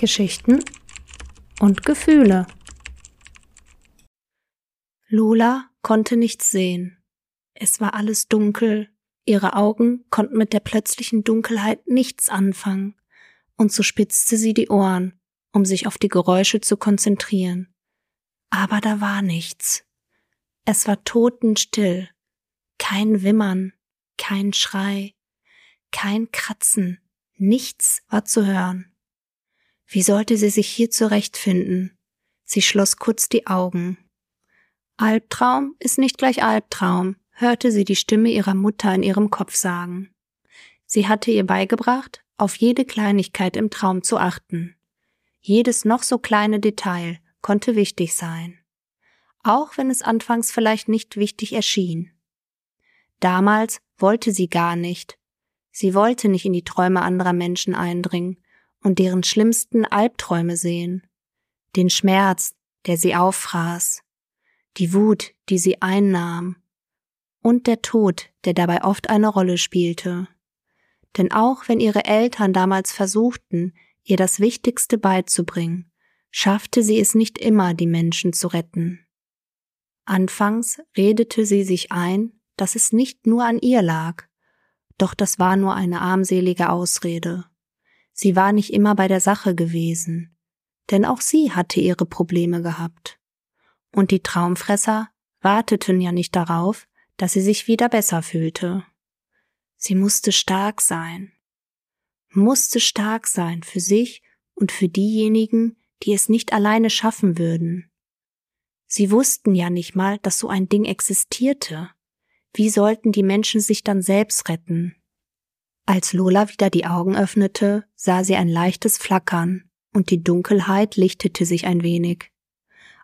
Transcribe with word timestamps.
Geschichten 0.00 0.64
und 1.60 1.84
Gefühle. 1.84 2.46
Lola 5.08 5.68
konnte 5.82 6.16
nichts 6.16 6.50
sehen. 6.50 7.04
Es 7.52 7.82
war 7.82 7.92
alles 7.92 8.26
dunkel, 8.26 8.88
ihre 9.26 9.56
Augen 9.56 10.06
konnten 10.08 10.38
mit 10.38 10.54
der 10.54 10.60
plötzlichen 10.60 11.22
Dunkelheit 11.22 11.86
nichts 11.86 12.30
anfangen, 12.30 12.96
und 13.56 13.72
so 13.72 13.82
spitzte 13.82 14.38
sie 14.38 14.54
die 14.54 14.70
Ohren, 14.70 15.20
um 15.52 15.66
sich 15.66 15.86
auf 15.86 15.98
die 15.98 16.08
Geräusche 16.08 16.62
zu 16.62 16.78
konzentrieren. 16.78 17.68
Aber 18.48 18.80
da 18.80 19.02
war 19.02 19.20
nichts. 19.20 19.84
Es 20.64 20.88
war 20.88 21.04
totenstill, 21.04 22.08
kein 22.78 23.22
Wimmern, 23.22 23.74
kein 24.16 24.54
Schrei, 24.54 25.14
kein 25.92 26.32
Kratzen, 26.32 27.00
nichts 27.36 28.02
war 28.08 28.24
zu 28.24 28.46
hören. 28.46 28.89
Wie 29.92 30.02
sollte 30.02 30.36
sie 30.36 30.50
sich 30.50 30.68
hier 30.68 30.88
zurechtfinden? 30.88 31.98
Sie 32.44 32.62
schloss 32.62 32.98
kurz 32.98 33.28
die 33.28 33.48
Augen. 33.48 33.98
Albtraum 34.96 35.74
ist 35.80 35.98
nicht 35.98 36.16
gleich 36.16 36.44
Albtraum, 36.44 37.16
hörte 37.32 37.72
sie 37.72 37.84
die 37.84 37.96
Stimme 37.96 38.30
ihrer 38.30 38.54
Mutter 38.54 38.94
in 38.94 39.02
ihrem 39.02 39.30
Kopf 39.30 39.56
sagen. 39.56 40.14
Sie 40.86 41.08
hatte 41.08 41.32
ihr 41.32 41.44
beigebracht, 41.44 42.22
auf 42.36 42.54
jede 42.54 42.84
Kleinigkeit 42.84 43.56
im 43.56 43.68
Traum 43.68 44.04
zu 44.04 44.16
achten. 44.16 44.76
Jedes 45.40 45.84
noch 45.84 46.04
so 46.04 46.18
kleine 46.18 46.60
Detail 46.60 47.18
konnte 47.42 47.74
wichtig 47.74 48.14
sein. 48.14 48.60
Auch 49.42 49.76
wenn 49.76 49.90
es 49.90 50.02
anfangs 50.02 50.52
vielleicht 50.52 50.88
nicht 50.88 51.16
wichtig 51.16 51.52
erschien. 51.52 52.12
Damals 53.18 53.80
wollte 53.98 54.30
sie 54.30 54.48
gar 54.48 54.76
nicht. 54.76 55.18
Sie 55.72 55.94
wollte 55.94 56.28
nicht 56.28 56.44
in 56.44 56.52
die 56.52 56.64
Träume 56.64 57.02
anderer 57.02 57.32
Menschen 57.32 57.74
eindringen 57.74 58.36
und 58.82 58.98
deren 58.98 59.22
schlimmsten 59.22 59.84
Albträume 59.84 60.56
sehen. 60.56 61.06
Den 61.76 61.90
Schmerz, 61.90 62.54
der 62.86 62.96
sie 62.96 63.14
auffraß, 63.14 64.02
die 64.76 64.92
Wut, 64.92 65.34
die 65.48 65.58
sie 65.58 65.82
einnahm, 65.82 66.56
und 67.42 67.66
der 67.66 67.82
Tod, 67.82 68.30
der 68.44 68.54
dabei 68.54 68.84
oft 68.84 69.08
eine 69.10 69.28
Rolle 69.28 69.58
spielte. 69.58 70.28
Denn 71.16 71.32
auch 71.32 71.68
wenn 71.68 71.80
ihre 71.80 72.04
Eltern 72.04 72.52
damals 72.52 72.92
versuchten, 72.92 73.74
ihr 74.04 74.16
das 74.16 74.40
Wichtigste 74.40 74.98
beizubringen, 74.98 75.90
schaffte 76.30 76.82
sie 76.82 77.00
es 77.00 77.14
nicht 77.14 77.38
immer, 77.38 77.74
die 77.74 77.86
Menschen 77.86 78.32
zu 78.32 78.48
retten. 78.48 79.06
Anfangs 80.04 80.80
redete 80.96 81.46
sie 81.46 81.64
sich 81.64 81.92
ein, 81.92 82.40
dass 82.56 82.74
es 82.74 82.92
nicht 82.92 83.26
nur 83.26 83.44
an 83.44 83.58
ihr 83.58 83.82
lag, 83.82 84.24
doch 84.98 85.14
das 85.14 85.38
war 85.38 85.56
nur 85.56 85.74
eine 85.74 86.00
armselige 86.00 86.70
Ausrede. 86.70 87.49
Sie 88.22 88.36
war 88.36 88.52
nicht 88.52 88.74
immer 88.74 88.94
bei 88.94 89.08
der 89.08 89.22
Sache 89.22 89.54
gewesen, 89.54 90.36
denn 90.90 91.06
auch 91.06 91.22
sie 91.22 91.52
hatte 91.52 91.80
ihre 91.80 92.04
Probleme 92.04 92.60
gehabt. 92.60 93.18
Und 93.92 94.10
die 94.10 94.22
Traumfresser 94.22 95.08
warteten 95.40 96.02
ja 96.02 96.12
nicht 96.12 96.36
darauf, 96.36 96.86
dass 97.16 97.32
sie 97.32 97.40
sich 97.40 97.66
wieder 97.66 97.88
besser 97.88 98.20
fühlte. 98.20 98.84
Sie 99.78 99.94
musste 99.94 100.32
stark 100.32 100.82
sein, 100.82 101.32
musste 102.28 102.78
stark 102.78 103.26
sein 103.26 103.62
für 103.62 103.80
sich 103.80 104.22
und 104.52 104.70
für 104.70 104.90
diejenigen, 104.90 105.78
die 106.02 106.12
es 106.12 106.28
nicht 106.28 106.52
alleine 106.52 106.90
schaffen 106.90 107.38
würden. 107.38 107.90
Sie 108.86 109.10
wussten 109.10 109.54
ja 109.54 109.70
nicht 109.70 109.96
mal, 109.96 110.18
dass 110.18 110.38
so 110.38 110.50
ein 110.50 110.68
Ding 110.68 110.84
existierte. 110.84 111.88
Wie 112.52 112.68
sollten 112.68 113.12
die 113.12 113.22
Menschen 113.22 113.62
sich 113.62 113.82
dann 113.82 114.02
selbst 114.02 114.50
retten? 114.50 114.99
Als 115.86 116.12
Lola 116.12 116.48
wieder 116.48 116.70
die 116.70 116.86
Augen 116.86 117.16
öffnete, 117.16 117.84
sah 117.94 118.24
sie 118.24 118.36
ein 118.36 118.48
leichtes 118.48 118.98
Flackern, 118.98 119.64
und 119.92 120.10
die 120.10 120.22
Dunkelheit 120.22 120.96
lichtete 120.96 121.44
sich 121.44 121.66
ein 121.66 121.82
wenig. 121.82 122.30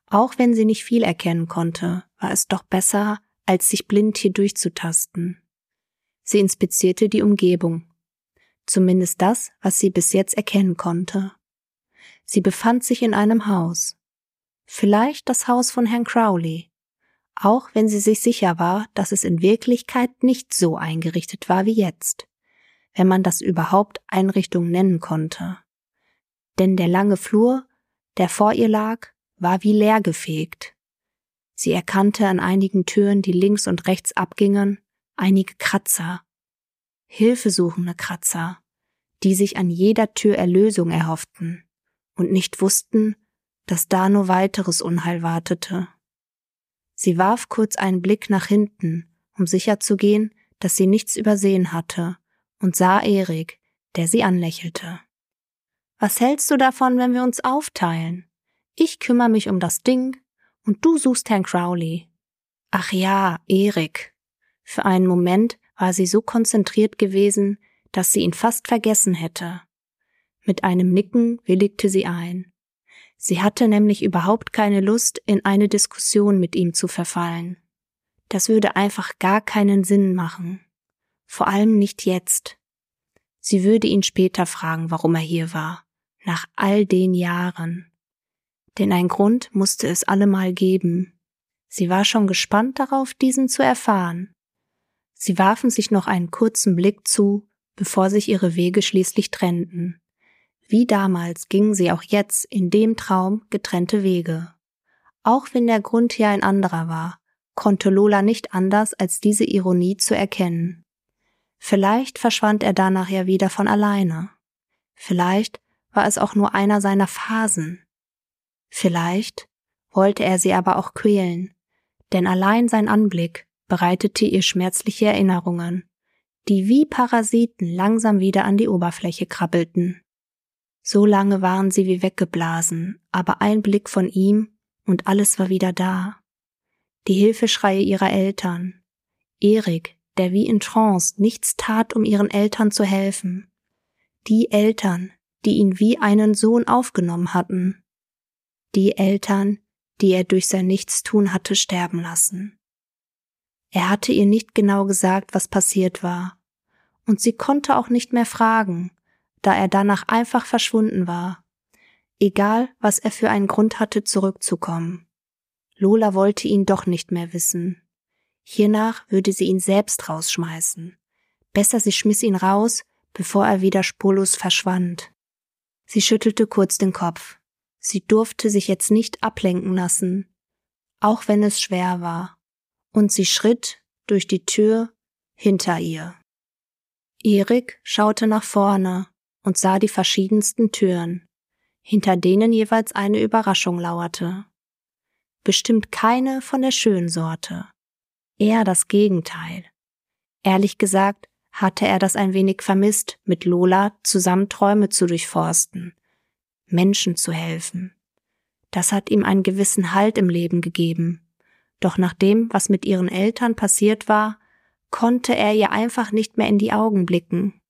Auch 0.07 0.39
wenn 0.39 0.55
sie 0.55 0.65
nicht 0.65 0.85
viel 0.85 1.03
erkennen 1.03 1.49
konnte, 1.49 2.05
war 2.21 2.31
es 2.31 2.47
doch 2.47 2.63
besser, 2.63 3.19
als 3.45 3.69
sich 3.69 3.89
blind 3.89 4.19
hier 4.19 4.33
durchzutasten. 4.33 5.43
Sie 6.23 6.41
inspizierte 6.41 7.09
die 7.09 7.23
Umgebung. 7.23 7.93
Zumindest 8.67 9.23
das, 9.23 9.53
was 9.62 9.79
sie 9.79 9.91
bis 9.91 10.12
jetzt 10.12 10.37
erkennen 10.37 10.77
konnte. 10.77 11.33
Sie 12.25 12.41
befand 12.41 12.83
sich 12.83 13.03
in 13.03 13.15
einem 13.15 13.47
Haus. 13.47 13.97
Vielleicht 14.65 15.29
das 15.29 15.47
Haus 15.47 15.71
von 15.71 15.87
Herrn 15.87 16.05
Crowley. 16.05 16.71
Auch 17.37 17.69
wenn 17.75 17.89
sie 17.89 18.00
sich 18.00 18.21
sicher 18.21 18.59
war, 18.59 18.87
dass 18.95 19.12
es 19.12 19.23
in 19.23 19.43
Wirklichkeit 19.43 20.23
nicht 20.23 20.53
so 20.53 20.77
eingerichtet 20.77 21.49
war 21.49 21.67
wie 21.67 21.75
jetzt. 21.75 22.27
Wenn 22.97 23.07
man 23.07 23.23
das 23.23 23.43
überhaupt 23.43 24.01
Einrichtung 24.07 24.71
nennen 24.71 25.01
konnte. 25.01 25.59
Denn 26.59 26.77
der 26.77 26.89
lange 26.89 27.19
Flur, 27.19 27.67
der 28.17 28.31
vor 28.31 28.55
ihr 28.55 28.69
lag, 28.69 29.09
war 29.37 29.62
wie 29.62 29.75
leergefegt. 29.75 30.75
Sie 31.55 31.73
erkannte 31.73 32.27
an 32.27 32.41
einigen 32.41 32.87
Türen, 32.87 33.21
die 33.21 33.33
links 33.33 33.67
und 33.67 33.87
rechts 33.87 34.17
abgingen, 34.17 34.81
einige 35.17 35.55
Kratzer, 35.59 36.23
hilfesuchende 37.06 37.95
Kratzer, 37.95 38.59
die 39.23 39.35
sich 39.35 39.56
an 39.56 39.71
jeder 39.71 40.15
Tür 40.15 40.37
Erlösung 40.37 40.91
erhofften 40.91 41.65
und 42.15 42.33
nicht 42.33 42.61
wussten, 42.61 43.17
dass 43.67 43.89
da 43.89 44.09
nur 44.09 44.29
weiteres 44.29 44.81
Unheil 44.81 45.23
wartete. 45.23 45.89
Sie 46.95 47.19
warf 47.19 47.49
kurz 47.49 47.77
einen 47.77 48.01
Blick 48.01 48.31
nach 48.31 48.47
hinten, 48.47 49.06
um 49.37 49.47
sicherzugehen, 49.47 50.35
dass 50.61 50.77
sie 50.77 50.87
nichts 50.87 51.17
übersehen 51.17 51.73
hatte, 51.73 52.17
und 52.61 52.77
sah 52.77 53.00
Erik, 53.00 53.59
der 53.97 54.09
sie 54.09 54.22
anlächelte. 54.22 55.00
Was 55.99 56.21
hältst 56.21 56.50
du 56.50 56.56
davon, 56.56 56.99
wenn 56.99 57.15
wir 57.15 57.22
uns 57.22 57.43
aufteilen? 57.43 58.28
Ich 58.75 58.99
kümmere 58.99 59.31
mich 59.31 59.49
um 59.49 59.61
das 59.61 59.83
Ding 59.83 60.17
und 60.65 60.84
du 60.84 60.99
suchst 60.99 61.31
Herrn 61.31 61.44
Crowley. 61.44 62.09
Ach 62.71 62.93
ja, 62.93 63.41
Erik. 63.49 64.15
Für 64.62 64.84
einen 64.84 65.06
Moment 65.06 65.59
war 65.78 65.93
sie 65.93 66.06
so 66.06 66.21
konzentriert 66.21 66.99
gewesen, 66.99 67.59
dass 67.93 68.12
sie 68.12 68.21
ihn 68.21 68.34
fast 68.34 68.69
vergessen 68.69 69.15
hätte. 69.15 69.62
Mit 70.44 70.65
einem 70.65 70.93
Nicken 70.93 71.41
willigte 71.44 71.88
sie 71.88 72.05
ein. 72.05 72.53
Sie 73.17 73.41
hatte 73.41 73.69
nämlich 73.69 74.03
überhaupt 74.03 74.53
keine 74.53 74.81
Lust, 74.81 75.23
in 75.25 75.44
eine 75.44 75.69
Diskussion 75.69 76.38
mit 76.38 76.55
ihm 76.55 76.75
zu 76.75 76.88
verfallen. 76.88 77.56
Das 78.28 78.49
würde 78.49 78.77
einfach 78.77 79.19
gar 79.19 79.41
keinen 79.41 79.84
Sinn 79.84 80.15
machen. 80.15 80.66
Vor 81.26 81.48
allem 81.48 81.78
nicht 81.78 82.06
jetzt. 82.06 82.56
Sie 83.41 83.64
würde 83.64 83.87
ihn 83.87 84.03
später 84.03 84.47
fragen, 84.47 84.91
warum 84.91 85.14
er 85.14 85.20
hier 85.20 85.53
war. 85.53 85.84
Nach 86.25 86.47
all 86.56 86.87
den 86.87 87.14
Jahren 87.14 87.92
denn 88.78 88.92
ein 88.92 89.09
Grund 89.09 89.48
musste 89.53 89.88
es 89.88 90.04
allemal 90.04 90.53
geben. 90.53 91.19
Sie 91.69 91.88
war 91.88 92.04
schon 92.04 92.26
gespannt 92.26 92.78
darauf, 92.78 93.14
diesen 93.14 93.48
zu 93.48 93.62
erfahren. 93.62 94.32
Sie 95.14 95.38
warfen 95.38 95.70
sich 95.70 95.91
noch 95.91 96.06
einen 96.06 96.31
kurzen 96.31 96.76
Blick 96.76 97.09
zu, 97.09 97.48
bevor 97.75 98.10
sich 98.10 98.28
ihre 98.28 98.54
Wege 98.54 98.82
schließlich 98.82 99.31
trennten. 99.31 99.98
Wie 100.69 100.87
damals 100.87 101.48
gingen 101.48 101.75
sie 101.75 101.91
auch 101.93 102.03
jetzt 102.03 102.44
in 102.47 102.70
dem 102.70 102.97
Traum 102.97 103.44
getrennte 103.50 104.03
Wege. 104.03 104.53
Auch 105.22 105.48
wenn 105.53 105.66
der 105.66 105.81
Grund 105.81 106.12
hier 106.12 106.28
ein 106.28 106.43
anderer 106.43 106.88
war, 106.88 107.20
konnte 107.54 107.88
Lola 107.91 108.22
nicht 108.22 108.53
anders, 108.53 108.94
als 108.94 109.20
diese 109.20 109.44
Ironie 109.44 109.97
zu 109.97 110.14
erkennen. 110.14 110.84
Vielleicht 111.69 112.21
verschwand 112.21 112.62
er 112.62 112.72
danach 112.72 113.09
ja 113.09 113.27
wieder 113.27 113.50
von 113.50 113.66
alleine. 113.66 114.31
Vielleicht 114.94 115.60
war 115.91 116.06
es 116.06 116.16
auch 116.16 116.37
nur 116.37 116.54
einer 116.54 116.81
seiner 116.81 117.09
Phasen. 117.09 117.84
Vielleicht 118.69 119.49
wollte 119.91 120.22
er 120.22 120.38
sie 120.38 120.53
aber 120.53 120.76
auch 120.76 120.94
quälen, 120.94 121.56
denn 122.12 122.28
allein 122.28 122.69
sein 122.69 122.87
Anblick 122.88 123.49
bereitete 123.66 124.26
ihr 124.26 124.43
schmerzliche 124.43 125.06
Erinnerungen, 125.06 125.82
die 126.47 126.69
wie 126.69 126.87
Parasiten 126.87 127.66
langsam 127.75 128.21
wieder 128.21 128.44
an 128.44 128.56
die 128.56 128.69
Oberfläche 128.69 129.26
krabbelten. 129.26 130.00
So 130.82 131.05
lange 131.05 131.43
waren 131.43 131.72
sie 131.72 131.84
wie 131.87 132.00
weggeblasen, 132.00 133.00
aber 133.11 133.43
ein 133.43 133.62
Blick 133.62 133.91
von 133.91 134.08
ihm 134.08 134.56
und 134.85 135.08
alles 135.08 135.41
war 135.41 135.49
wieder 135.49 135.73
da. 135.73 136.20
Die 137.08 137.14
Hilfeschreie 137.14 137.81
ihrer 137.81 138.12
Eltern, 138.12 138.85
Erik, 139.41 139.95
der 140.19 140.33
wie 140.33 140.47
in 140.47 140.61
Trance 140.61 141.21
nichts 141.21 141.57
tat, 141.57 141.95
um 141.95 142.05
ihren 142.05 142.31
Eltern 142.31 142.71
zu 142.71 142.85
helfen, 142.85 143.51
die 144.27 144.51
Eltern, 144.51 145.13
die 145.45 145.57
ihn 145.57 145.79
wie 145.79 145.99
einen 145.99 146.35
Sohn 146.35 146.67
aufgenommen 146.67 147.35
hatten, 147.35 147.85
die 148.75 148.97
Eltern, 148.97 149.59
die 150.01 150.11
er 150.11 150.25
durch 150.25 150.47
sein 150.49 150.67
Nichtstun 150.67 151.33
hatte 151.33 151.55
sterben 151.55 152.01
lassen. 152.01 152.59
Er 153.71 153.89
hatte 153.89 154.13
ihr 154.13 154.27
nicht 154.27 154.55
genau 154.55 154.85
gesagt, 154.85 155.35
was 155.35 155.49
passiert 155.49 156.03
war, 156.03 156.39
und 157.07 157.21
sie 157.21 157.33
konnte 157.33 157.77
auch 157.77 157.89
nicht 157.89 158.13
mehr 158.13 158.27
fragen, 158.27 158.91
da 159.43 159.55
er 159.55 159.69
danach 159.69 160.05
einfach 160.09 160.45
verschwunden 160.45 161.07
war, 161.07 161.45
egal 162.19 162.69
was 162.81 162.99
er 162.99 163.11
für 163.11 163.31
einen 163.31 163.47
Grund 163.47 163.79
hatte, 163.79 164.03
zurückzukommen. 164.03 165.07
Lola 165.77 166.15
wollte 166.15 166.49
ihn 166.49 166.65
doch 166.67 166.87
nicht 166.87 167.13
mehr 167.13 167.33
wissen. 167.33 167.83
Hiernach 168.48 169.04
würde 169.08 169.32
sie 169.32 169.46
ihn 169.46 169.58
selbst 169.58 170.08
rausschmeißen. 170.08 170.96
Besser 171.52 171.81
sie 171.81 171.90
schmiss 171.90 172.22
ihn 172.22 172.37
raus, 172.37 172.84
bevor 173.12 173.44
er 173.44 173.60
wieder 173.60 173.82
spurlos 173.82 174.37
verschwand. 174.37 175.10
Sie 175.84 176.00
schüttelte 176.00 176.46
kurz 176.46 176.78
den 176.78 176.93
Kopf. 176.93 177.40
Sie 177.81 178.06
durfte 178.06 178.48
sich 178.48 178.69
jetzt 178.69 178.93
nicht 178.93 179.20
ablenken 179.25 179.75
lassen, 179.75 180.32
auch 181.00 181.26
wenn 181.26 181.43
es 181.43 181.60
schwer 181.60 182.00
war. 182.00 182.38
Und 182.93 183.10
sie 183.10 183.26
schritt 183.26 183.82
durch 184.06 184.28
die 184.28 184.46
Tür 184.46 184.93
hinter 185.34 185.81
ihr. 185.81 186.14
Erik 187.25 187.81
schaute 187.82 188.28
nach 188.28 188.44
vorne 188.44 189.08
und 189.43 189.58
sah 189.58 189.81
die 189.81 189.88
verschiedensten 189.88 190.70
Türen, 190.70 191.26
hinter 191.82 192.16
denen 192.16 192.52
jeweils 192.52 192.93
eine 192.93 193.20
Überraschung 193.20 193.81
lauerte. 193.81 194.44
Bestimmt 195.43 195.90
keine 195.90 196.43
von 196.43 196.62
der 196.62 196.70
schönen 196.70 197.08
Sorte. 197.08 197.69
Eher 198.38 198.65
das 198.65 198.88
Gegenteil. 198.88 199.65
Ehrlich 200.43 200.79
gesagt 200.79 201.29
hatte 201.50 201.87
er 201.87 201.99
das 201.99 202.17
ein 202.17 202.35
wenig 202.35 202.61
vermisst, 202.61 203.19
mit 203.25 203.44
Lola 203.44 203.97
zusammen 204.03 204.49
Träume 204.49 204.91
zu 204.91 205.06
durchforsten, 205.06 205.94
Menschen 206.67 207.17
zu 207.17 207.33
helfen. 207.33 207.94
Das 208.71 208.93
hat 208.93 209.11
ihm 209.11 209.25
einen 209.25 209.43
gewissen 209.43 209.94
Halt 209.94 210.19
im 210.19 210.29
Leben 210.29 210.61
gegeben. 210.61 211.27
Doch 211.81 211.97
nach 211.97 212.12
dem, 212.12 212.53
was 212.53 212.69
mit 212.69 212.85
ihren 212.85 213.09
Eltern 213.09 213.55
passiert 213.55 214.09
war, 214.09 214.39
konnte 214.91 215.35
er 215.35 215.55
ihr 215.55 215.73
einfach 215.73 216.12
nicht 216.12 216.37
mehr 216.37 216.49
in 216.49 216.59
die 216.59 216.73
Augen 216.73 217.06
blicken. 217.06 217.61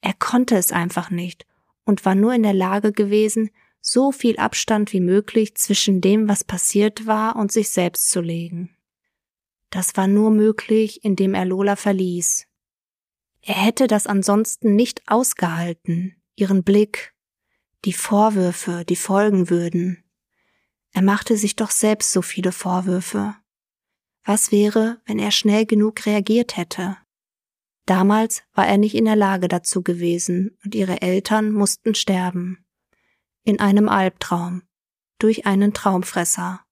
Er 0.00 0.14
konnte 0.14 0.56
es 0.56 0.72
einfach 0.72 1.10
nicht 1.10 1.46
und 1.84 2.04
war 2.04 2.14
nur 2.14 2.34
in 2.34 2.42
der 2.42 2.54
Lage 2.54 2.92
gewesen, 2.92 3.50
so 3.80 4.10
viel 4.10 4.36
Abstand 4.36 4.92
wie 4.92 5.00
möglich 5.00 5.54
zwischen 5.54 6.00
dem, 6.00 6.28
was 6.28 6.42
passiert 6.42 7.06
war, 7.06 7.36
und 7.36 7.52
sich 7.52 7.70
selbst 7.70 8.10
zu 8.10 8.20
legen. 8.20 8.75
Das 9.70 9.96
war 9.96 10.06
nur 10.06 10.30
möglich, 10.30 11.04
indem 11.04 11.34
er 11.34 11.44
Lola 11.44 11.76
verließ. 11.76 12.46
Er 13.42 13.54
hätte 13.54 13.86
das 13.86 14.06
ansonsten 14.06 14.74
nicht 14.74 15.02
ausgehalten, 15.06 16.20
ihren 16.34 16.64
Blick, 16.64 17.14
die 17.84 17.92
Vorwürfe, 17.92 18.84
die 18.84 18.96
folgen 18.96 19.50
würden. 19.50 20.04
Er 20.92 21.02
machte 21.02 21.36
sich 21.36 21.56
doch 21.56 21.70
selbst 21.70 22.10
so 22.10 22.22
viele 22.22 22.52
Vorwürfe. 22.52 23.36
Was 24.24 24.50
wäre, 24.50 25.00
wenn 25.04 25.18
er 25.18 25.30
schnell 25.30 25.66
genug 25.66 26.06
reagiert 26.06 26.56
hätte? 26.56 26.96
Damals 27.84 28.42
war 28.52 28.66
er 28.66 28.78
nicht 28.78 28.96
in 28.96 29.04
der 29.04 29.14
Lage 29.14 29.46
dazu 29.46 29.82
gewesen 29.82 30.58
und 30.64 30.74
ihre 30.74 31.02
Eltern 31.02 31.52
mussten 31.52 31.94
sterben. 31.94 32.66
In 33.44 33.60
einem 33.60 33.88
Albtraum. 33.88 34.62
Durch 35.18 35.46
einen 35.46 35.72
Traumfresser. 35.72 36.66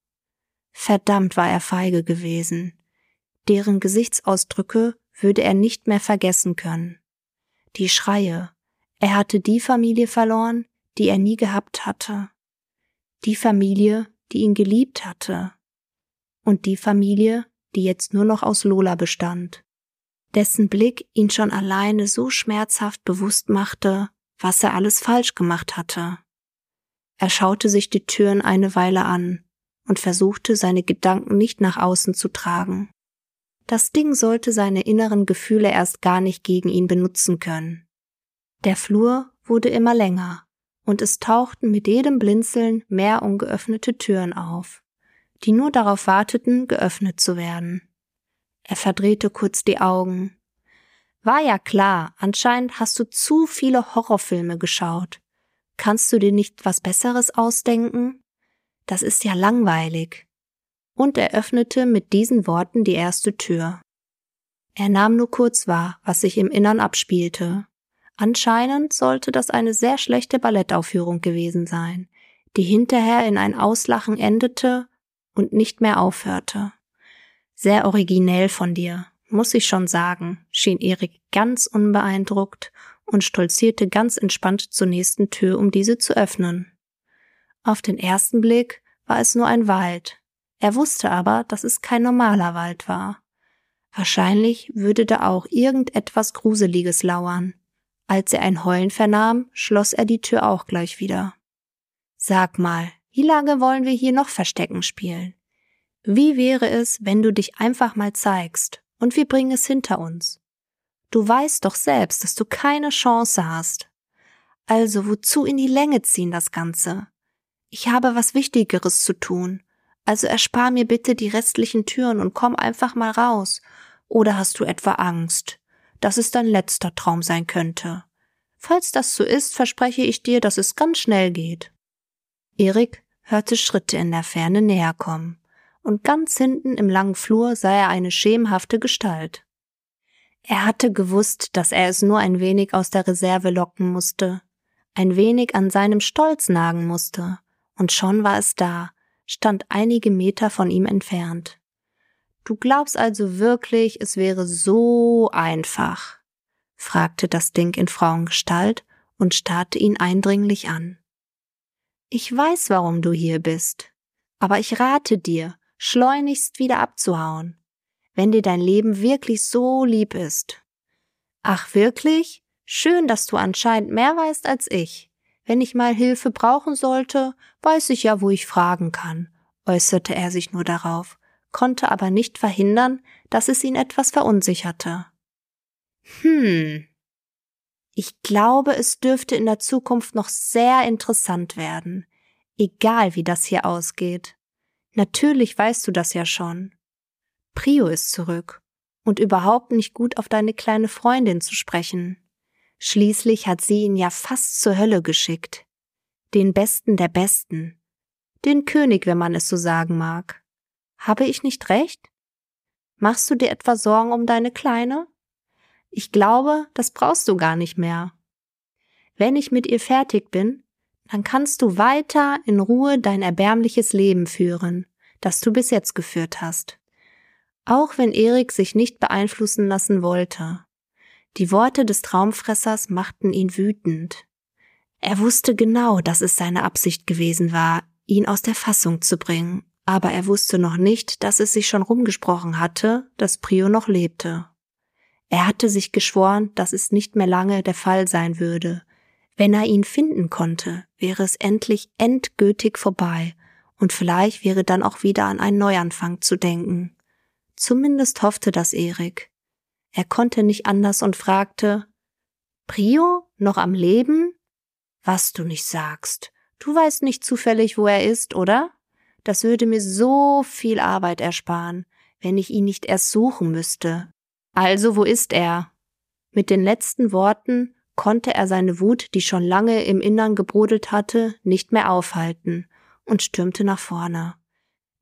Verdammt 0.73 1.37
war 1.37 1.49
er 1.49 1.61
feige 1.61 2.03
gewesen. 2.03 2.84
Deren 3.49 3.81
Gesichtsausdrücke 3.81 4.97
würde 5.21 5.43
er 5.43 5.55
nicht 5.55 5.87
mehr 5.87 6.01
vergessen 6.01 6.57
können. 6.57 6.99
Die 7.77 7.89
Schreie. 7.89 8.51
Er 8.99 9.17
hatte 9.17 9.41
die 9.41 9.61
Familie 9.61 10.07
verloren, 10.07 10.67
die 10.99 11.09
er 11.09 11.19
nie 11.19 11.37
gehabt 11.37 11.87
hatte. 11.87 12.31
Die 13.25 13.37
Familie, 13.37 14.07
die 14.33 14.39
ihn 14.39 14.55
geliebt 14.55 15.05
hatte 15.05 15.53
und 16.45 16.67
die 16.67 16.77
Familie, 16.77 17.47
die 17.75 17.83
jetzt 17.83 18.15
nur 18.15 18.25
noch 18.25 18.43
aus 18.43 18.65
Lola 18.65 18.95
bestand, 18.95 19.65
dessen 20.35 20.69
Blick 20.69 21.09
ihn 21.13 21.31
schon 21.31 21.51
alleine 21.51 22.07
so 22.07 22.31
schmerzhaft 22.31 23.03
bewusst 23.05 23.49
machte, 23.49 24.11
was 24.39 24.63
er 24.63 24.75
alles 24.75 25.01
falsch 25.01 25.35
gemacht 25.35 25.77
hatte. 25.77 26.19
Er 27.17 27.31
schaute 27.31 27.69
sich 27.69 27.91
die 27.91 28.07
Türen 28.07 28.43
eine 28.43 28.75
Weile 28.75 29.05
an 29.05 29.45
und 29.89 29.99
versuchte 29.99 30.57
seine 30.57 30.83
Gedanken 30.83 31.37
nicht 31.37 31.61
nach 31.61 31.77
außen 31.77 32.15
zu 32.15 32.29
tragen. 32.29 32.91
Das 33.67 33.93
Ding 33.93 34.15
sollte 34.15 34.53
seine 34.53 34.83
inneren 34.83 35.27
Gefühle 35.27 35.71
erst 35.71 36.03
gar 36.03 36.21
nicht 36.21 36.45
gegen 36.45 36.69
ihn 36.69 36.87
benutzen 36.87 37.39
können. 37.39 37.87
Der 38.65 38.77
Flur 38.77 39.31
wurde 39.45 39.69
immer 39.69 39.95
länger, 39.95 40.45
und 40.85 41.03
es 41.03 41.19
tauchten 41.19 41.71
mit 41.71 41.87
jedem 41.87 42.19
Blinzeln 42.19 42.85
mehr 42.89 43.23
ungeöffnete 43.23 43.97
Türen 43.97 44.33
auf 44.33 44.85
die 45.45 45.53
nur 45.53 45.71
darauf 45.71 46.07
warteten, 46.07 46.69
geöffnet 46.69 47.21
zu 47.21 47.37
werden. 47.37 47.83
Er 48.63 48.77
verdrehte 48.77 49.31
kurz 49.31 49.63
die 49.65 49.81
Augen. 49.81 50.39
War 51.23 51.41
ja 51.41 51.59
klar, 51.59 52.15
anscheinend 52.19 52.81
hast 52.81 52.99
du 52.99 53.05
zu 53.05 53.47
viele 53.47 53.95
Horrorfilme 53.95 54.59
geschaut. 54.59 55.21
Kannst 55.77 56.13
du 56.13 56.19
dir 56.19 56.33
nicht 56.33 56.65
was 56.65 56.81
Besseres 56.81 57.35
ausdenken? 57.35 58.23
Das 58.87 59.03
ist 59.03 59.25
ja 59.25 59.35
langweilig. 59.35 60.27
Und 60.95 61.19
er 61.19 61.35
öffnete 61.35 61.87
mit 61.87 62.13
diesen 62.13 62.47
Worten 62.47 62.85
die 62.85 62.95
erste 62.95 63.37
Tür. 63.37 63.81
Er 64.75 64.89
nahm 64.89 65.17
nur 65.17 65.31
kurz 65.31 65.69
wahr, 65.69 66.01
was 66.05 66.21
sich 66.21 66.39
im 66.39 66.49
Innern 66.49 66.81
abspielte. 66.81 67.67
Anscheinend 68.17 68.93
sollte 68.93 69.33
das 69.33 69.51
eine 69.51 69.75
sehr 69.75 69.99
schlechte 69.99 70.39
Ballettaufführung 70.39 71.21
gewesen 71.21 71.67
sein, 71.67 72.09
die 72.57 72.63
hinterher 72.63 73.27
in 73.27 73.39
ein 73.39 73.55
Auslachen 73.55 74.19
endete 74.19 74.89
und 75.35 75.53
nicht 75.53 75.81
mehr 75.81 76.01
aufhörte. 76.01 76.73
Sehr 77.55 77.87
originell 77.87 78.49
von 78.49 78.75
dir, 78.75 79.07
muss 79.29 79.55
ich 79.55 79.67
schon 79.67 79.87
sagen, 79.87 80.45
schien 80.51 80.79
Erik 80.79 81.21
ganz 81.33 81.67
unbeeindruckt 81.67 82.73
und 83.05 83.25
stolzierte 83.25 83.89
ganz 83.89 84.17
entspannt 84.17 84.73
zur 84.73 84.87
nächsten 84.87 85.31
Tür, 85.31 85.59
um 85.59 85.71
diese 85.71 85.99
zu 85.99 86.17
öffnen. 86.17 86.73
Auf 87.63 87.83
den 87.83 87.99
ersten 87.99 88.41
Blick 88.41 88.83
war 89.07 89.21
es 89.21 89.35
nur 89.35 89.47
ein 89.47 89.69
Wald. 89.69 90.21
Er 90.65 90.75
wusste 90.75 91.11
aber, 91.11 91.45
dass 91.47 91.63
es 91.63 91.83
kein 91.83 92.01
normaler 92.01 92.55
Wald 92.55 92.89
war. 92.89 93.21
Wahrscheinlich 93.95 94.73
würde 94.75 95.05
da 95.05 95.29
auch 95.29 95.45
irgendetwas 95.51 96.33
Gruseliges 96.33 97.03
lauern. 97.03 97.53
Als 98.07 98.33
er 98.33 98.41
ein 98.41 98.65
Heulen 98.65 98.91
vernahm, 98.91 99.51
schloss 99.53 99.93
er 99.93 100.07
die 100.07 100.23
Tür 100.23 100.49
auch 100.49 100.65
gleich 100.65 101.01
wieder. 101.01 101.35
Sag 102.17 102.59
mal, 102.59 102.91
wie 103.13 103.25
lange 103.25 103.61
wollen 103.61 103.85
wir 103.85 103.93
hier 103.93 104.13
noch 104.13 104.29
Verstecken 104.31 104.81
spielen? 104.81 105.35
Wie 106.03 106.39
wäre 106.39 106.71
es, 106.71 106.97
wenn 107.05 107.21
du 107.21 107.31
dich 107.31 107.59
einfach 107.59 107.95
mal 107.95 108.15
zeigst 108.15 108.83
und 108.99 109.17
wir 109.17 109.29
bringen 109.29 109.53
es 109.53 109.67
hinter 109.67 109.99
uns? 109.99 110.41
Du 111.11 111.29
weißt 111.29 111.67
doch 111.67 111.75
selbst, 111.75 112.25
dass 112.25 112.35
du 112.35 112.47
keine 112.47 112.89
Chance 112.89 113.47
hast. 113.47 113.91
Also 114.65 115.07
wozu 115.07 115.45
in 115.45 115.59
die 115.59 115.69
Länge 115.69 116.01
ziehen 116.01 116.31
das 116.31 116.53
Ganze? 116.53 117.07
Ich 117.69 117.89
habe 117.89 118.15
was 118.15 118.33
Wichtigeres 118.33 119.03
zu 119.03 119.13
tun. 119.13 119.64
Also 120.05 120.27
erspar 120.27 120.71
mir 120.71 120.87
bitte 120.87 121.15
die 121.15 121.29
restlichen 121.29 121.87
Türen 121.87 122.21
und 122.21 122.35
komm 122.35 122.57
einfach 122.57 122.95
mal 122.95 123.11
raus. 123.11 123.63
Oder 124.09 124.37
hast 124.37 124.61
du 124.61 124.65
etwa 124.65 124.93
Angst, 124.93 125.59
dass 126.01 126.19
es 126.19 126.31
dein 126.31 126.47
letzter 126.47 126.95
Traum 126.95 127.23
sein 127.23 127.47
könnte? 127.47 128.05
Falls 128.57 128.93
das 128.93 129.15
so 129.15 129.25
ist, 129.25 129.55
verspreche 129.55 130.03
ich 130.03 130.23
dir, 130.23 130.41
dass 130.41 130.59
es 130.59 130.77
ganz 130.77 130.99
schnell 130.99 131.31
geht. 131.31 131.73
Erik 132.57 133.03
hörte 133.23 133.57
Schritte 133.57 133.97
in 133.97 134.11
der 134.11 134.23
Ferne 134.23 134.63
näher 134.63 134.95
kommen, 134.95 135.39
und 135.83 136.03
ganz 136.05 136.39
hinten 136.39 136.77
im 136.79 136.89
langen 136.89 137.15
Flur 137.15 137.57
sah 137.57 137.73
er 137.73 137.89
eine 137.89 138.11
schemenhafte 138.11 138.79
Gestalt. 138.79 139.45
Er 140.43 140.65
hatte 140.65 140.93
gewusst, 140.93 141.57
dass 141.57 141.73
er 141.73 141.89
es 141.89 142.03
nur 142.03 142.19
ein 142.19 142.39
wenig 142.39 142.75
aus 142.75 142.91
der 142.91 143.07
Reserve 143.07 143.51
locken 143.51 143.91
musste, 143.91 144.43
ein 144.95 145.17
wenig 145.17 145.55
an 145.55 145.71
seinem 145.71 146.01
Stolz 146.01 146.49
nagen 146.49 146.87
musste, 146.87 147.39
und 147.77 147.93
schon 147.93 148.25
war 148.25 148.39
es 148.39 148.55
da, 148.55 148.91
stand 149.27 149.65
einige 149.69 150.11
Meter 150.11 150.51
von 150.51 150.71
ihm 150.71 150.87
entfernt. 150.87 151.59
Du 152.45 152.57
glaubst 152.57 152.97
also 152.97 153.39
wirklich, 153.39 154.01
es 154.01 154.17
wäre 154.17 154.47
so 154.47 155.31
einfach? 155.33 156.19
fragte 156.77 157.29
das 157.29 157.53
Ding 157.53 157.75
in 157.75 157.89
Frauengestalt 157.89 158.85
und 159.17 159.35
starrte 159.35 159.79
ihn 159.79 159.97
eindringlich 159.97 160.69
an. 160.69 160.99
Ich 162.11 162.35
weiß, 162.35 162.69
warum 162.71 163.01
du 163.01 163.13
hier 163.13 163.39
bist. 163.41 163.91
Aber 164.39 164.59
ich 164.59 164.79
rate 164.79 165.17
dir, 165.17 165.57
schleunigst 165.79 166.59
wieder 166.59 166.79
abzuhauen, 166.81 167.57
wenn 168.15 168.31
dir 168.31 168.43
dein 168.43 168.61
Leben 168.61 169.01
wirklich 169.01 169.45
so 169.45 169.85
lieb 169.85 170.15
ist. 170.15 170.63
Ach 171.43 171.75
wirklich? 171.75 172.45
Schön, 172.67 173.07
dass 173.07 173.27
du 173.27 173.37
anscheinend 173.37 173.91
mehr 173.91 174.17
weißt 174.17 174.47
als 174.47 174.71
ich. 174.71 175.11
Wenn 175.45 175.61
ich 175.61 175.75
mal 175.75 175.95
Hilfe 175.95 176.31
brauchen 176.31 176.75
sollte, 176.75 177.35
weiß 177.63 177.91
ich 177.91 178.03
ja, 178.05 178.21
wo 178.21 178.31
ich 178.31 178.47
fragen 178.47 178.93
kann, 178.93 179.29
äußerte 179.67 180.15
er 180.15 180.31
sich 180.31 180.53
nur 180.53 180.65
darauf, 180.65 181.19
konnte 181.53 181.91
aber 181.91 182.11
nicht 182.11 182.39
verhindern, 182.39 183.03
dass 183.31 183.49
es 183.49 183.63
ihn 183.63 183.77
etwas 183.77 184.11
verunsicherte. 184.11 185.07
Hm, 186.23 186.87
ich 187.97 188.21
glaube, 188.23 188.75
es 188.77 188.99
dürfte 188.99 189.37
in 189.37 189.47
der 189.47 189.61
Zukunft 189.61 190.15
noch 190.17 190.29
sehr 190.29 190.87
interessant 190.87 191.57
werden, 191.57 192.07
egal 192.59 193.15
wie 193.15 193.23
das 193.23 193.45
hier 193.45 193.65
ausgeht. 193.65 194.37
Natürlich 194.95 195.57
weißt 195.57 195.87
du 195.87 195.93
das 195.93 196.13
ja 196.13 196.27
schon. 196.27 196.75
Prio 197.55 197.87
ist 197.87 198.11
zurück 198.11 198.63
und 199.05 199.21
überhaupt 199.21 199.71
nicht 199.71 199.95
gut 199.95 200.17
auf 200.17 200.29
deine 200.29 200.55
kleine 200.55 200.89
Freundin 200.89 201.41
zu 201.41 201.55
sprechen. 201.55 202.19
Schließlich 202.87 203.47
hat 203.47 203.63
sie 203.63 203.85
ihn 203.85 203.97
ja 203.97 204.11
fast 204.11 204.61
zur 204.61 204.77
Hölle 204.77 205.01
geschickt. 205.01 205.65
Den 206.35 206.53
Besten 206.53 206.99
der 206.99 207.09
Besten. 207.09 207.81
Den 208.45 208.67
König, 208.67 209.07
wenn 209.07 209.17
man 209.17 209.35
es 209.35 209.49
so 209.49 209.57
sagen 209.57 209.97
mag. 209.97 210.45
Habe 210.99 211.25
ich 211.25 211.43
nicht 211.43 211.71
recht? 211.71 212.11
Machst 212.97 213.31
du 213.31 213.37
dir 213.37 213.51
etwa 213.51 213.77
Sorgen 213.77 214.13
um 214.13 214.27
deine 214.27 214.51
Kleine? 214.51 215.07
Ich 215.89 216.13
glaube, 216.13 216.67
das 216.75 216.91
brauchst 216.91 217.27
du 217.27 217.39
gar 217.39 217.57
nicht 217.57 217.79
mehr. 217.79 218.13
Wenn 219.17 219.35
ich 219.35 219.51
mit 219.51 219.67
ihr 219.67 219.81
fertig 219.81 220.31
bin, 220.31 220.63
Dann 221.11 221.25
kannst 221.25 221.63
du 221.63 221.79
weiter 221.79 222.39
in 222.45 222.61
Ruhe 222.61 222.99
dein 222.99 223.23
erbärmliches 223.23 223.95
Leben 223.95 224.27
führen, 224.27 224.87
das 225.23 225.41
du 225.41 225.55
bis 225.55 225.71
jetzt 225.71 225.95
geführt 225.95 226.43
hast. 226.43 226.79
Auch 227.65 227.97
wenn 227.97 228.13
Erik 228.13 228.53
sich 228.53 228.75
nicht 228.75 229.01
beeinflussen 229.01 229.69
lassen 229.69 230.03
wollte. 230.03 230.67
Die 231.37 231.51
Worte 231.51 231.85
des 231.85 232.03
Traumfressers 232.03 232.91
machten 232.91 233.33
ihn 233.33 233.57
wütend. 233.57 234.25
Er 235.01 235.19
wusste 235.19 235.55
genau, 235.55 236.01
dass 236.01 236.21
es 236.21 236.37
seine 236.37 236.63
Absicht 236.63 237.07
gewesen 237.07 237.53
war, 237.53 237.83
ihn 238.07 238.27
aus 238.27 238.43
der 238.43 238.55
Fassung 238.55 239.03
zu 239.03 239.19
bringen, 239.19 239.65
aber 239.85 240.13
er 240.13 240.27
wusste 240.27 240.59
noch 240.59 240.77
nicht, 240.77 241.25
dass 241.25 241.41
es 241.41 241.53
sich 241.53 241.69
schon 241.69 241.83
rumgesprochen 241.83 242.59
hatte, 242.61 243.11
dass 243.17 243.39
Prio 243.39 243.69
noch 243.69 243.89
lebte. 243.89 244.47
Er 245.29 245.47
hatte 245.47 245.69
sich 245.69 245.93
geschworen, 245.93 246.53
dass 246.55 246.73
es 246.73 246.93
nicht 246.93 247.17
mehr 247.17 247.27
lange 247.27 247.63
der 247.63 247.75
Fall 247.75 248.07
sein 248.07 248.39
würde. 248.39 248.83
Wenn 249.37 249.53
er 249.53 249.65
ihn 249.65 249.85
finden 249.85 250.31
konnte, 250.31 250.85
wäre 250.97 251.25
es 251.25 251.35
endlich 251.37 251.91
endgültig 251.99 252.79
vorbei, 252.79 253.35
und 253.77 253.93
vielleicht 253.93 254.45
wäre 254.45 254.63
dann 254.63 254.85
auch 254.85 255.03
wieder 255.03 255.25
an 255.25 255.41
einen 255.41 255.59
Neuanfang 255.59 256.21
zu 256.21 256.37
denken. 256.37 256.97
Zumindest 257.57 258.23
hoffte 258.23 258.53
das 258.53 258.73
Erik. 258.73 259.31
Er 259.97 260.05
konnte 260.05 260.43
nicht 260.43 260.67
anders 260.67 261.03
und 261.03 261.15
fragte 261.15 261.87
Prio 262.67 263.29
noch 263.37 263.57
am 263.57 263.75
Leben? 263.75 264.35
Was 265.05 265.33
du 265.33 265.45
nicht 265.45 265.65
sagst. 265.65 266.33
Du 266.59 266.75
weißt 266.75 267.03
nicht 267.03 267.25
zufällig, 267.25 267.79
wo 267.79 267.87
er 267.87 268.05
ist, 268.05 268.35
oder? 268.35 268.71
Das 269.23 269.45
würde 269.45 269.67
mir 269.67 269.81
so 269.81 270.43
viel 270.43 270.81
Arbeit 270.81 271.21
ersparen, 271.21 271.87
wenn 272.21 272.39
ich 272.39 272.51
ihn 272.51 272.65
nicht 272.65 272.87
erst 272.87 273.13
suchen 273.13 273.53
müsste. 273.53 274.13
Also, 274.53 274.97
wo 274.97 275.05
ist 275.05 275.33
er? 275.33 275.71
Mit 276.33 276.51
den 276.51 276.65
letzten 276.65 277.13
Worten 277.13 277.77
konnte 277.95 278.35
er 278.35 278.49
seine 278.49 278.81
Wut, 278.81 279.15
die 279.15 279.21
schon 279.21 279.45
lange 279.45 279.85
im 279.85 280.01
Innern 280.01 280.35
gebrodelt 280.35 280.91
hatte, 280.91 281.37
nicht 281.45 281.71
mehr 281.71 281.91
aufhalten 281.91 282.67
und 283.05 283.23
stürmte 283.23 283.63
nach 283.63 283.79
vorne. 283.79 284.35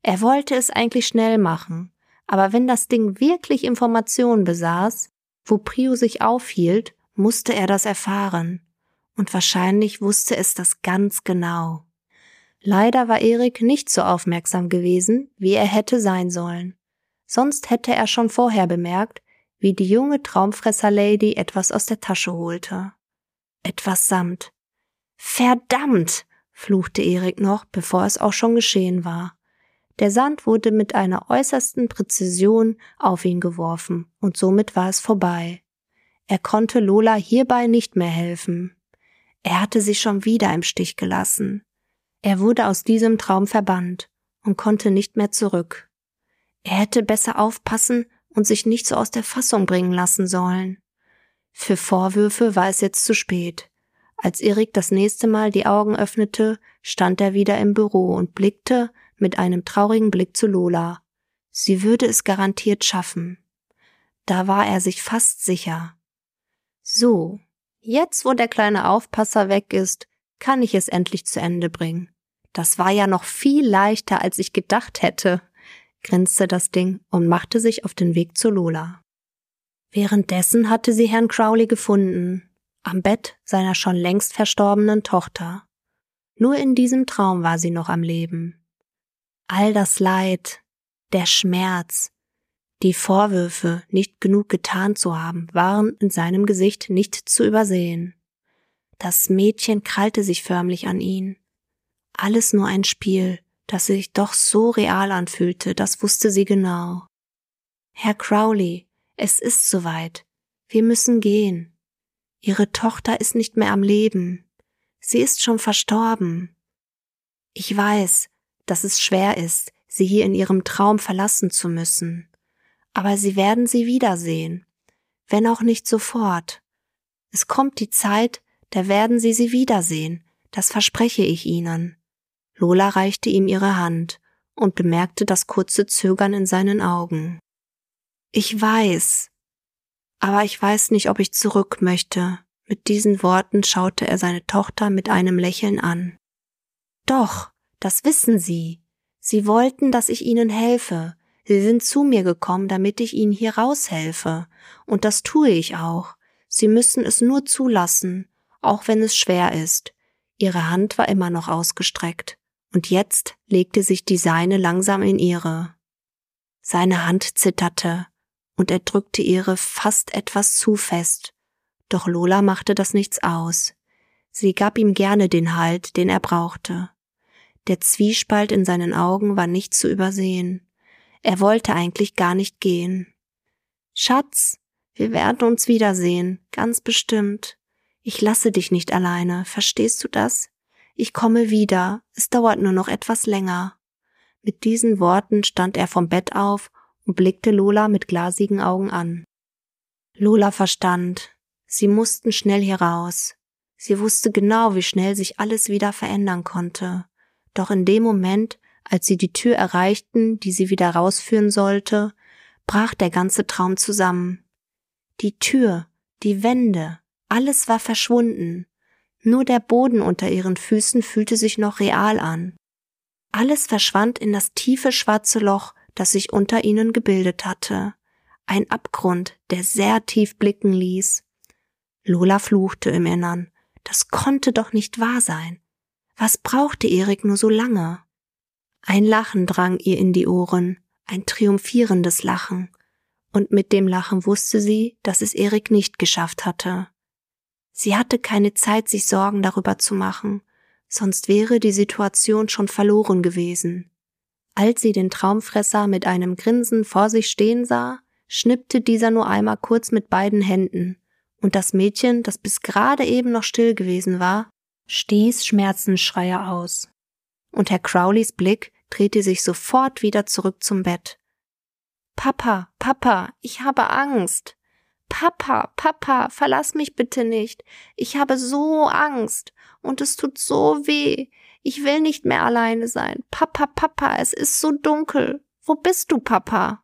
Er 0.03 0.21
wollte 0.21 0.53
es 0.55 0.69
eigentlich 0.69 1.07
schnell 1.07 1.39
machen, 1.39 1.92
aber 2.27 2.53
wenn 2.53 2.67
das 2.67 2.87
Ding 2.87 3.19
wirklich 3.19 3.63
Informationen 3.63 4.43
besaß, 4.43 5.09
wo 5.45 5.57
Prio 5.57 5.95
sich 5.95 6.21
aufhielt, 6.21 6.93
musste 7.15 7.53
er 7.53 7.67
das 7.67 7.85
erfahren. 7.85 8.61
Und 9.15 9.33
wahrscheinlich 9.33 10.01
wusste 10.01 10.35
es 10.35 10.53
das 10.53 10.81
ganz 10.81 11.23
genau. 11.23 11.85
Leider 12.61 13.07
war 13.07 13.19
Erik 13.19 13.61
nicht 13.61 13.89
so 13.89 14.01
aufmerksam 14.01 14.69
gewesen, 14.69 15.29
wie 15.37 15.51
er 15.53 15.67
hätte 15.67 15.99
sein 15.99 16.29
sollen. 16.29 16.75
Sonst 17.25 17.69
hätte 17.69 17.93
er 17.93 18.07
schon 18.07 18.29
vorher 18.29 18.67
bemerkt, 18.67 19.21
wie 19.59 19.73
die 19.73 19.87
junge 19.87 20.23
Traumfresser-Lady 20.23 21.33
etwas 21.33 21.71
aus 21.71 21.85
der 21.85 21.99
Tasche 21.99 22.33
holte. 22.33 22.93
Etwas 23.63 24.07
Samt. 24.07 24.51
Verdammt! 25.17 26.25
fluchte 26.51 27.01
Erik 27.01 27.39
noch, 27.39 27.65
bevor 27.65 28.05
es 28.05 28.17
auch 28.17 28.33
schon 28.33 28.55
geschehen 28.55 29.03
war. 29.03 29.37
Der 29.99 30.09
Sand 30.09 30.47
wurde 30.47 30.71
mit 30.71 30.95
einer 30.95 31.29
äußersten 31.29 31.87
Präzision 31.87 32.77
auf 32.97 33.25
ihn 33.25 33.39
geworfen, 33.39 34.11
und 34.19 34.37
somit 34.37 34.75
war 34.75 34.89
es 34.89 34.99
vorbei. 34.99 35.61
Er 36.27 36.39
konnte 36.39 36.79
Lola 36.79 37.15
hierbei 37.15 37.67
nicht 37.67 37.95
mehr 37.95 38.09
helfen. 38.09 38.75
Er 39.43 39.61
hatte 39.61 39.81
sie 39.81 39.95
schon 39.95 40.25
wieder 40.25 40.53
im 40.53 40.63
Stich 40.63 40.95
gelassen. 40.95 41.63
Er 42.21 42.39
wurde 42.39 42.67
aus 42.67 42.83
diesem 42.83 43.17
Traum 43.17 43.45
verbannt 43.45 44.09
und 44.43 44.57
konnte 44.57 44.89
nicht 44.89 45.17
mehr 45.17 45.31
zurück. 45.31 45.89
Er 46.63 46.77
hätte 46.77 47.03
besser 47.03 47.37
aufpassen 47.37 48.05
und 48.29 48.47
sich 48.47 48.65
nicht 48.65 48.87
so 48.87 48.95
aus 48.95 49.11
der 49.11 49.23
Fassung 49.23 49.65
bringen 49.65 49.91
lassen 49.91 50.27
sollen. 50.27 50.77
Für 51.51 51.77
Vorwürfe 51.77 52.55
war 52.55 52.69
es 52.69 52.81
jetzt 52.81 53.05
zu 53.05 53.13
spät. 53.13 53.69
Als 54.17 54.39
Erik 54.39 54.73
das 54.73 54.89
nächste 54.89 55.27
Mal 55.27 55.51
die 55.51 55.65
Augen 55.65 55.95
öffnete, 55.95 56.57
stand 56.81 57.19
er 57.19 57.33
wieder 57.33 57.59
im 57.59 57.73
Büro 57.73 58.15
und 58.15 58.33
blickte 58.33 58.89
mit 59.23 59.39
einem 59.39 59.65
traurigen 59.65 60.11
Blick 60.11 60.37
zu 60.37 60.45
Lola. 60.45 61.01
Sie 61.49 61.81
würde 61.81 62.05
es 62.05 62.23
garantiert 62.23 62.83
schaffen. 62.83 63.39
Da 64.27 64.47
war 64.47 64.67
er 64.67 64.79
sich 64.79 65.01
fast 65.01 65.43
sicher. 65.43 65.95
So, 66.83 67.39
jetzt 67.79 68.25
wo 68.25 68.33
der 68.33 68.47
kleine 68.47 68.87
Aufpasser 68.87 69.49
weg 69.49 69.73
ist, 69.73 70.07
kann 70.37 70.61
ich 70.61 70.75
es 70.75 70.89
endlich 70.89 71.25
zu 71.25 71.39
Ende 71.39 71.69
bringen. 71.69 72.09
Das 72.51 72.77
war 72.77 72.91
ja 72.91 73.07
noch 73.07 73.23
viel 73.23 73.67
leichter, 73.67 74.21
als 74.21 74.37
ich 74.37 74.53
gedacht 74.53 75.01
hätte, 75.01 75.41
grinste 76.03 76.47
das 76.47 76.69
Ding 76.69 76.99
und 77.09 77.27
machte 77.27 77.59
sich 77.59 77.85
auf 77.85 77.93
den 77.93 78.13
Weg 78.13 78.37
zu 78.37 78.49
Lola. 78.49 79.01
Währenddessen 79.91 80.69
hatte 80.69 80.91
sie 80.91 81.07
Herrn 81.07 81.27
Crowley 81.27 81.67
gefunden, 81.67 82.49
am 82.83 83.01
Bett 83.01 83.37
seiner 83.45 83.75
schon 83.75 83.95
längst 83.95 84.33
verstorbenen 84.33 85.03
Tochter. 85.03 85.63
Nur 86.35 86.55
in 86.55 86.75
diesem 86.75 87.05
Traum 87.05 87.43
war 87.43 87.57
sie 87.57 87.71
noch 87.71 87.89
am 87.89 88.03
Leben. 88.03 88.62
All 89.47 89.73
das 89.73 89.99
Leid, 89.99 90.61
der 91.11 91.25
Schmerz, 91.25 92.11
die 92.81 92.93
Vorwürfe, 92.93 93.83
nicht 93.89 94.19
genug 94.19 94.49
getan 94.49 94.95
zu 94.95 95.17
haben, 95.17 95.47
waren 95.53 95.95
in 95.99 96.09
seinem 96.09 96.45
Gesicht 96.45 96.89
nicht 96.89 97.15
zu 97.15 97.45
übersehen. 97.45 98.15
Das 98.97 99.29
Mädchen 99.29 99.83
krallte 99.83 100.23
sich 100.23 100.43
förmlich 100.43 100.87
an 100.87 100.99
ihn. 100.99 101.37
Alles 102.13 102.53
nur 102.53 102.67
ein 102.67 102.83
Spiel, 102.83 103.39
das 103.67 103.85
sich 103.87 104.13
doch 104.13 104.33
so 104.33 104.69
real 104.69 105.11
anfühlte, 105.11 105.75
das 105.75 106.01
wusste 106.03 106.31
sie 106.31 106.45
genau. 106.45 107.07
Herr 107.93 108.13
Crowley, 108.13 108.87
es 109.15 109.39
ist 109.39 109.69
soweit. 109.69 110.25
Wir 110.67 110.83
müssen 110.83 111.21
gehen. 111.21 111.77
Ihre 112.41 112.71
Tochter 112.71 113.21
ist 113.21 113.35
nicht 113.35 113.55
mehr 113.55 113.71
am 113.71 113.83
Leben. 113.83 114.49
Sie 114.99 115.19
ist 115.19 115.41
schon 115.41 115.59
verstorben. 115.59 116.55
Ich 117.53 117.75
weiß, 117.75 118.29
dass 118.65 118.83
es 118.83 119.01
schwer 119.01 119.37
ist, 119.37 119.71
sie 119.87 120.05
hier 120.05 120.25
in 120.25 120.33
ihrem 120.33 120.63
Traum 120.63 120.99
verlassen 120.99 121.49
zu 121.49 121.69
müssen. 121.69 122.29
Aber 122.93 123.17
sie 123.17 123.35
werden 123.35 123.67
sie 123.67 123.85
wiedersehen. 123.85 124.65
Wenn 125.27 125.47
auch 125.47 125.61
nicht 125.61 125.87
sofort. 125.87 126.61
Es 127.31 127.47
kommt 127.47 127.79
die 127.79 127.89
Zeit, 127.89 128.41
da 128.69 128.87
werden 128.87 129.19
sie 129.19 129.33
sie 129.33 129.51
wiedersehen. 129.51 130.23
Das 130.51 130.71
verspreche 130.71 131.23
ich 131.23 131.45
ihnen. 131.45 131.97
Lola 132.55 132.89
reichte 132.89 133.29
ihm 133.29 133.47
ihre 133.47 133.77
Hand 133.77 134.19
und 134.55 134.75
bemerkte 134.75 135.25
das 135.25 135.47
kurze 135.47 135.85
Zögern 135.85 136.33
in 136.33 136.45
seinen 136.45 136.81
Augen. 136.81 137.39
Ich 138.31 138.59
weiß, 138.59 139.29
aber 140.19 140.43
ich 140.43 140.61
weiß 140.61 140.91
nicht, 140.91 141.09
ob 141.09 141.19
ich 141.19 141.33
zurück 141.33 141.81
möchte. 141.81 142.39
Mit 142.65 142.87
diesen 142.87 143.21
Worten 143.23 143.63
schaute 143.63 144.07
er 144.07 144.17
seine 144.17 144.45
Tochter 144.45 144.89
mit 144.89 145.09
einem 145.09 145.37
Lächeln 145.37 145.79
an. 145.79 146.17
Doch, 147.05 147.51
das 147.83 148.03
wissen 148.03 148.39
Sie. 148.39 148.81
Sie 149.19 149.45
wollten, 149.45 149.91
dass 149.91 150.09
ich 150.09 150.25
Ihnen 150.25 150.49
helfe. 150.49 151.15
Sie 151.45 151.61
sind 151.61 151.83
zu 151.83 152.03
mir 152.03 152.23
gekommen, 152.23 152.67
damit 152.67 152.99
ich 152.99 153.13
Ihnen 153.13 153.31
hier 153.31 153.57
raushelfe. 153.57 154.47
Und 154.85 155.05
das 155.05 155.23
tue 155.23 155.49
ich 155.49 155.75
auch. 155.75 156.15
Sie 156.47 156.67
müssen 156.67 157.05
es 157.05 157.21
nur 157.21 157.45
zulassen, 157.45 158.29
auch 158.61 158.87
wenn 158.87 159.01
es 159.01 159.15
schwer 159.15 159.53
ist. 159.53 159.93
Ihre 160.37 160.69
Hand 160.69 160.97
war 160.97 161.09
immer 161.09 161.29
noch 161.29 161.47
ausgestreckt 161.47 162.37
und 162.73 162.89
jetzt 162.89 163.35
legte 163.47 163.83
sich 163.83 164.03
die 164.03 164.17
seine 164.17 164.57
langsam 164.57 165.01
in 165.01 165.19
ihre. 165.19 165.75
Seine 166.61 167.05
Hand 167.05 167.37
zitterte, 167.37 168.07
und 168.55 168.71
er 168.71 168.79
drückte 168.79 169.21
ihre 169.21 169.57
fast 169.57 170.13
etwas 170.13 170.57
zu 170.57 170.75
fest, 170.75 171.33
doch 171.89 172.07
Lola 172.07 172.41
machte 172.41 172.75
das 172.75 172.93
nichts 172.93 173.21
aus. 173.21 173.73
Sie 174.31 174.53
gab 174.53 174.77
ihm 174.77 174.93
gerne 174.93 175.29
den 175.29 175.55
Halt, 175.55 175.97
den 175.97 176.09
er 176.09 176.19
brauchte. 176.19 176.89
Der 177.67 177.79
Zwiespalt 177.79 178.51
in 178.51 178.65
seinen 178.65 178.93
Augen 178.93 179.37
war 179.37 179.47
nicht 179.47 179.73
zu 179.73 179.89
übersehen. 179.89 180.67
Er 181.21 181.39
wollte 181.39 181.73
eigentlich 181.73 182.15
gar 182.15 182.35
nicht 182.35 182.59
gehen. 182.59 183.13
Schatz, 183.93 184.59
wir 184.95 185.11
werden 185.11 185.47
uns 185.47 185.67
wiedersehen, 185.67 186.45
ganz 186.51 186.81
bestimmt. 186.81 187.57
Ich 188.01 188.21
lasse 188.21 188.51
dich 188.51 188.71
nicht 188.71 188.91
alleine, 188.91 189.45
verstehst 189.45 190.03
du 190.03 190.09
das? 190.09 190.49
Ich 190.95 191.13
komme 191.13 191.49
wieder, 191.49 192.03
es 192.13 192.29
dauert 192.29 192.59
nur 192.59 192.73
noch 192.73 192.89
etwas 192.89 193.25
länger. 193.25 193.77
Mit 194.41 194.65
diesen 194.65 194.99
Worten 194.99 195.43
stand 195.43 195.77
er 195.77 195.87
vom 195.87 196.09
Bett 196.09 196.35
auf 196.35 196.69
und 197.05 197.15
blickte 197.15 197.51
Lola 197.51 197.87
mit 197.87 198.07
glasigen 198.07 198.61
Augen 198.61 198.91
an. 198.91 199.23
Lola 200.15 200.51
verstand, 200.51 201.31
sie 201.65 201.87
mussten 201.87 202.31
schnell 202.31 202.61
hier 202.61 202.81
raus. 202.81 203.35
Sie 203.77 203.99
wusste 203.99 204.31
genau, 204.31 204.75
wie 204.75 204.83
schnell 204.83 205.15
sich 205.15 205.39
alles 205.39 205.69
wieder 205.69 205.93
verändern 205.93 206.43
konnte. 206.43 207.05
Doch 207.53 207.71
in 207.71 207.85
dem 207.85 208.03
Moment, 208.03 208.59
als 208.83 209.05
sie 209.05 209.17
die 209.17 209.33
Tür 209.33 209.55
erreichten, 209.55 210.39
die 210.39 210.51
sie 210.51 210.69
wieder 210.69 210.89
rausführen 210.89 211.51
sollte, 211.51 212.13
brach 212.67 212.93
der 212.93 213.09
ganze 213.09 213.47
Traum 213.47 213.77
zusammen. 213.77 214.43
Die 215.21 215.37
Tür, 215.37 215.87
die 216.23 216.43
Wände, 216.43 216.99
alles 217.29 217.67
war 217.67 217.79
verschwunden. 217.79 218.67
Nur 219.21 219.45
der 219.45 219.59
Boden 219.59 220.01
unter 220.01 220.29
ihren 220.29 220.57
Füßen 220.57 221.01
fühlte 221.01 221.37
sich 221.37 221.57
noch 221.57 221.79
real 221.79 222.19
an. 222.19 222.55
Alles 223.31 223.67
verschwand 223.67 224.19
in 224.19 224.33
das 224.33 224.53
tiefe 224.53 224.91
schwarze 224.91 225.39
Loch, 225.39 225.73
das 225.95 226.11
sich 226.11 226.33
unter 226.33 226.63
ihnen 226.63 226.93
gebildet 226.93 227.45
hatte. 227.45 227.95
Ein 228.45 228.69
Abgrund, 228.69 229.39
der 229.49 229.63
sehr 229.63 230.05
tief 230.05 230.37
blicken 230.37 230.73
ließ. 230.73 231.23
Lola 232.03 232.39
fluchte 232.39 232.89
im 232.89 233.05
Innern. 233.05 233.51
Das 233.83 234.09
konnte 234.09 234.51
doch 234.51 234.73
nicht 234.73 234.99
wahr 234.99 235.21
sein. 235.21 235.59
Was 236.15 236.37
brauchte 236.37 236.87
Erik 236.87 237.25
nur 237.25 237.37
so 237.37 237.49
lange? 237.49 237.99
Ein 238.81 239.05
Lachen 239.05 239.45
drang 239.45 239.79
ihr 239.79 239.97
in 239.97 240.13
die 240.13 240.27
Ohren, 240.27 240.79
ein 241.05 241.25
triumphierendes 241.25 242.23
Lachen, 242.23 242.69
und 243.31 243.51
mit 243.51 243.71
dem 243.71 243.87
Lachen 243.87 244.25
wusste 244.25 244.61
sie, 244.61 244.97
dass 245.03 245.21
es 245.21 245.33
Erik 245.33 245.71
nicht 245.71 245.97
geschafft 245.97 246.45
hatte. 246.45 246.87
Sie 247.71 247.95
hatte 247.95 248.19
keine 248.19 248.53
Zeit, 248.53 248.87
sich 248.87 249.07
Sorgen 249.07 249.41
darüber 249.41 249.79
zu 249.79 249.95
machen, 249.95 250.41
sonst 250.87 251.27
wäre 251.27 251.59
die 251.59 251.71
Situation 251.71 252.47
schon 252.47 252.67
verloren 252.67 253.23
gewesen. 253.23 253.89
Als 254.53 254.81
sie 254.81 254.91
den 254.91 255.09
Traumfresser 255.09 255.87
mit 255.87 256.05
einem 256.05 256.35
Grinsen 256.35 256.85
vor 256.85 257.09
sich 257.09 257.29
stehen 257.29 257.65
sah, 257.65 257.99
schnippte 258.27 258.81
dieser 258.81 259.09
nur 259.09 259.27
einmal 259.27 259.57
kurz 259.57 259.91
mit 259.91 260.09
beiden 260.09 260.41
Händen, 260.41 260.97
und 261.41 261.55
das 261.55 261.73
Mädchen, 261.73 262.21
das 262.21 262.37
bis 262.37 262.61
gerade 262.61 263.03
eben 263.03 263.31
noch 263.31 263.43
still 263.43 263.73
gewesen 263.73 264.19
war, 264.19 264.52
stieß 264.87 265.45
Schmerzensschreie 265.45 266.47
aus. 266.47 266.89
Und 267.51 267.69
Herr 267.69 267.79
Crowleys 267.79 268.31
Blick 268.31 268.71
drehte 268.89 269.23
sich 269.23 269.43
sofort 269.43 270.01
wieder 270.01 270.25
zurück 270.25 270.63
zum 270.63 270.83
Bett. 270.83 271.19
Papa, 272.15 272.69
Papa, 272.79 273.33
ich 273.41 273.61
habe 273.61 273.89
Angst. 273.89 274.55
Papa, 275.09 275.71
Papa, 275.75 276.29
verlass 276.29 276.73
mich 276.73 276.95
bitte 276.95 277.23
nicht. 277.23 277.63
Ich 277.95 278.17
habe 278.17 278.37
so 278.37 278.85
Angst 278.85 279.53
und 279.81 280.01
es 280.01 280.15
tut 280.15 280.37
so 280.37 280.87
weh. 280.87 281.27
Ich 281.61 281.83
will 281.83 282.01
nicht 282.01 282.25
mehr 282.25 282.43
alleine 282.43 282.87
sein. 282.87 283.23
Papa, 283.31 283.67
Papa, 283.67 284.17
es 284.17 284.33
ist 284.33 284.59
so 284.59 284.71
dunkel. 284.71 285.43
Wo 285.61 285.75
bist 285.75 286.11
du, 286.11 286.19
Papa? 286.19 286.83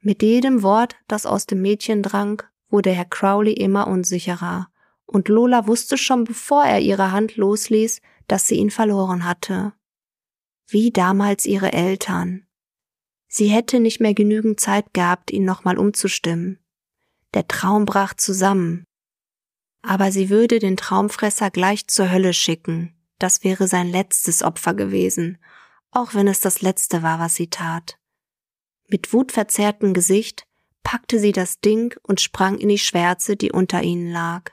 Mit 0.00 0.22
jedem 0.22 0.62
Wort, 0.62 0.96
das 1.08 1.26
aus 1.26 1.46
dem 1.46 1.60
Mädchen 1.60 2.02
drang, 2.02 2.42
wurde 2.70 2.90
Herr 2.90 3.04
Crowley 3.04 3.52
immer 3.52 3.86
unsicherer, 3.88 4.69
und 5.10 5.28
Lola 5.28 5.66
wusste 5.66 5.98
schon 5.98 6.24
bevor 6.24 6.64
er 6.64 6.80
ihre 6.80 7.10
Hand 7.10 7.36
losließ, 7.36 8.00
dass 8.28 8.46
sie 8.46 8.56
ihn 8.56 8.70
verloren 8.70 9.24
hatte. 9.24 9.72
Wie 10.68 10.92
damals 10.92 11.46
ihre 11.46 11.72
Eltern. 11.72 12.46
Sie 13.26 13.48
hätte 13.48 13.80
nicht 13.80 14.00
mehr 14.00 14.14
genügend 14.14 14.60
Zeit 14.60 14.94
gehabt, 14.94 15.32
ihn 15.32 15.44
nochmal 15.44 15.78
umzustimmen. 15.78 16.60
Der 17.34 17.48
Traum 17.48 17.86
brach 17.86 18.14
zusammen. 18.14 18.84
Aber 19.82 20.12
sie 20.12 20.30
würde 20.30 20.60
den 20.60 20.76
Traumfresser 20.76 21.50
gleich 21.50 21.88
zur 21.88 22.10
Hölle 22.10 22.32
schicken. 22.32 22.94
Das 23.18 23.42
wäre 23.42 23.66
sein 23.66 23.88
letztes 23.88 24.42
Opfer 24.42 24.74
gewesen, 24.74 25.38
auch 25.90 26.14
wenn 26.14 26.28
es 26.28 26.40
das 26.40 26.62
letzte 26.62 27.02
war, 27.02 27.18
was 27.18 27.34
sie 27.34 27.48
tat. 27.48 27.98
Mit 28.88 29.12
wutverzerrtem 29.12 29.92
Gesicht 29.92 30.44
packte 30.84 31.18
sie 31.18 31.32
das 31.32 31.60
Ding 31.60 31.94
und 32.02 32.20
sprang 32.20 32.58
in 32.58 32.68
die 32.68 32.78
Schwärze, 32.78 33.36
die 33.36 33.50
unter 33.50 33.82
ihnen 33.82 34.10
lag. 34.10 34.52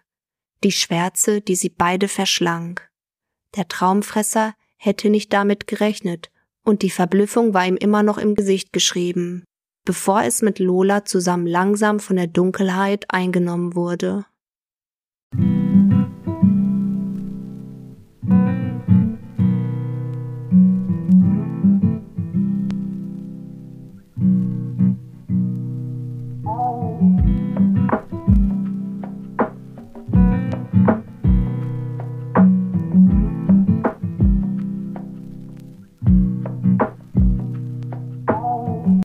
Die 0.64 0.72
Schwärze, 0.72 1.42
die 1.42 1.56
sie 1.56 1.70
beide 1.70 2.08
verschlang. 2.08 2.80
Der 3.56 3.68
Traumfresser 3.68 4.56
hätte 4.78 5.10
nicht 5.10 5.34
damit 5.34 5.68
gerechnet, 5.68 6.32
und 6.64 6.82
die 6.82 6.90
Verblüffung 6.90 7.54
war 7.54 7.66
ihm 7.66 7.78
immer 7.78 8.04
noch 8.04 8.18
im 8.18 8.36
Gesicht 8.36 8.74
geschrieben 8.74 9.46
bevor 9.88 10.24
es 10.24 10.42
mit 10.42 10.60
Lola 10.60 11.06
zusammen 11.06 11.48
langsam 11.48 12.02
von 12.02 12.18
der 12.18 12.28
Dunkelheit 12.28 13.06
eingenommen 13.08 13.74
wurde. 13.74 14.26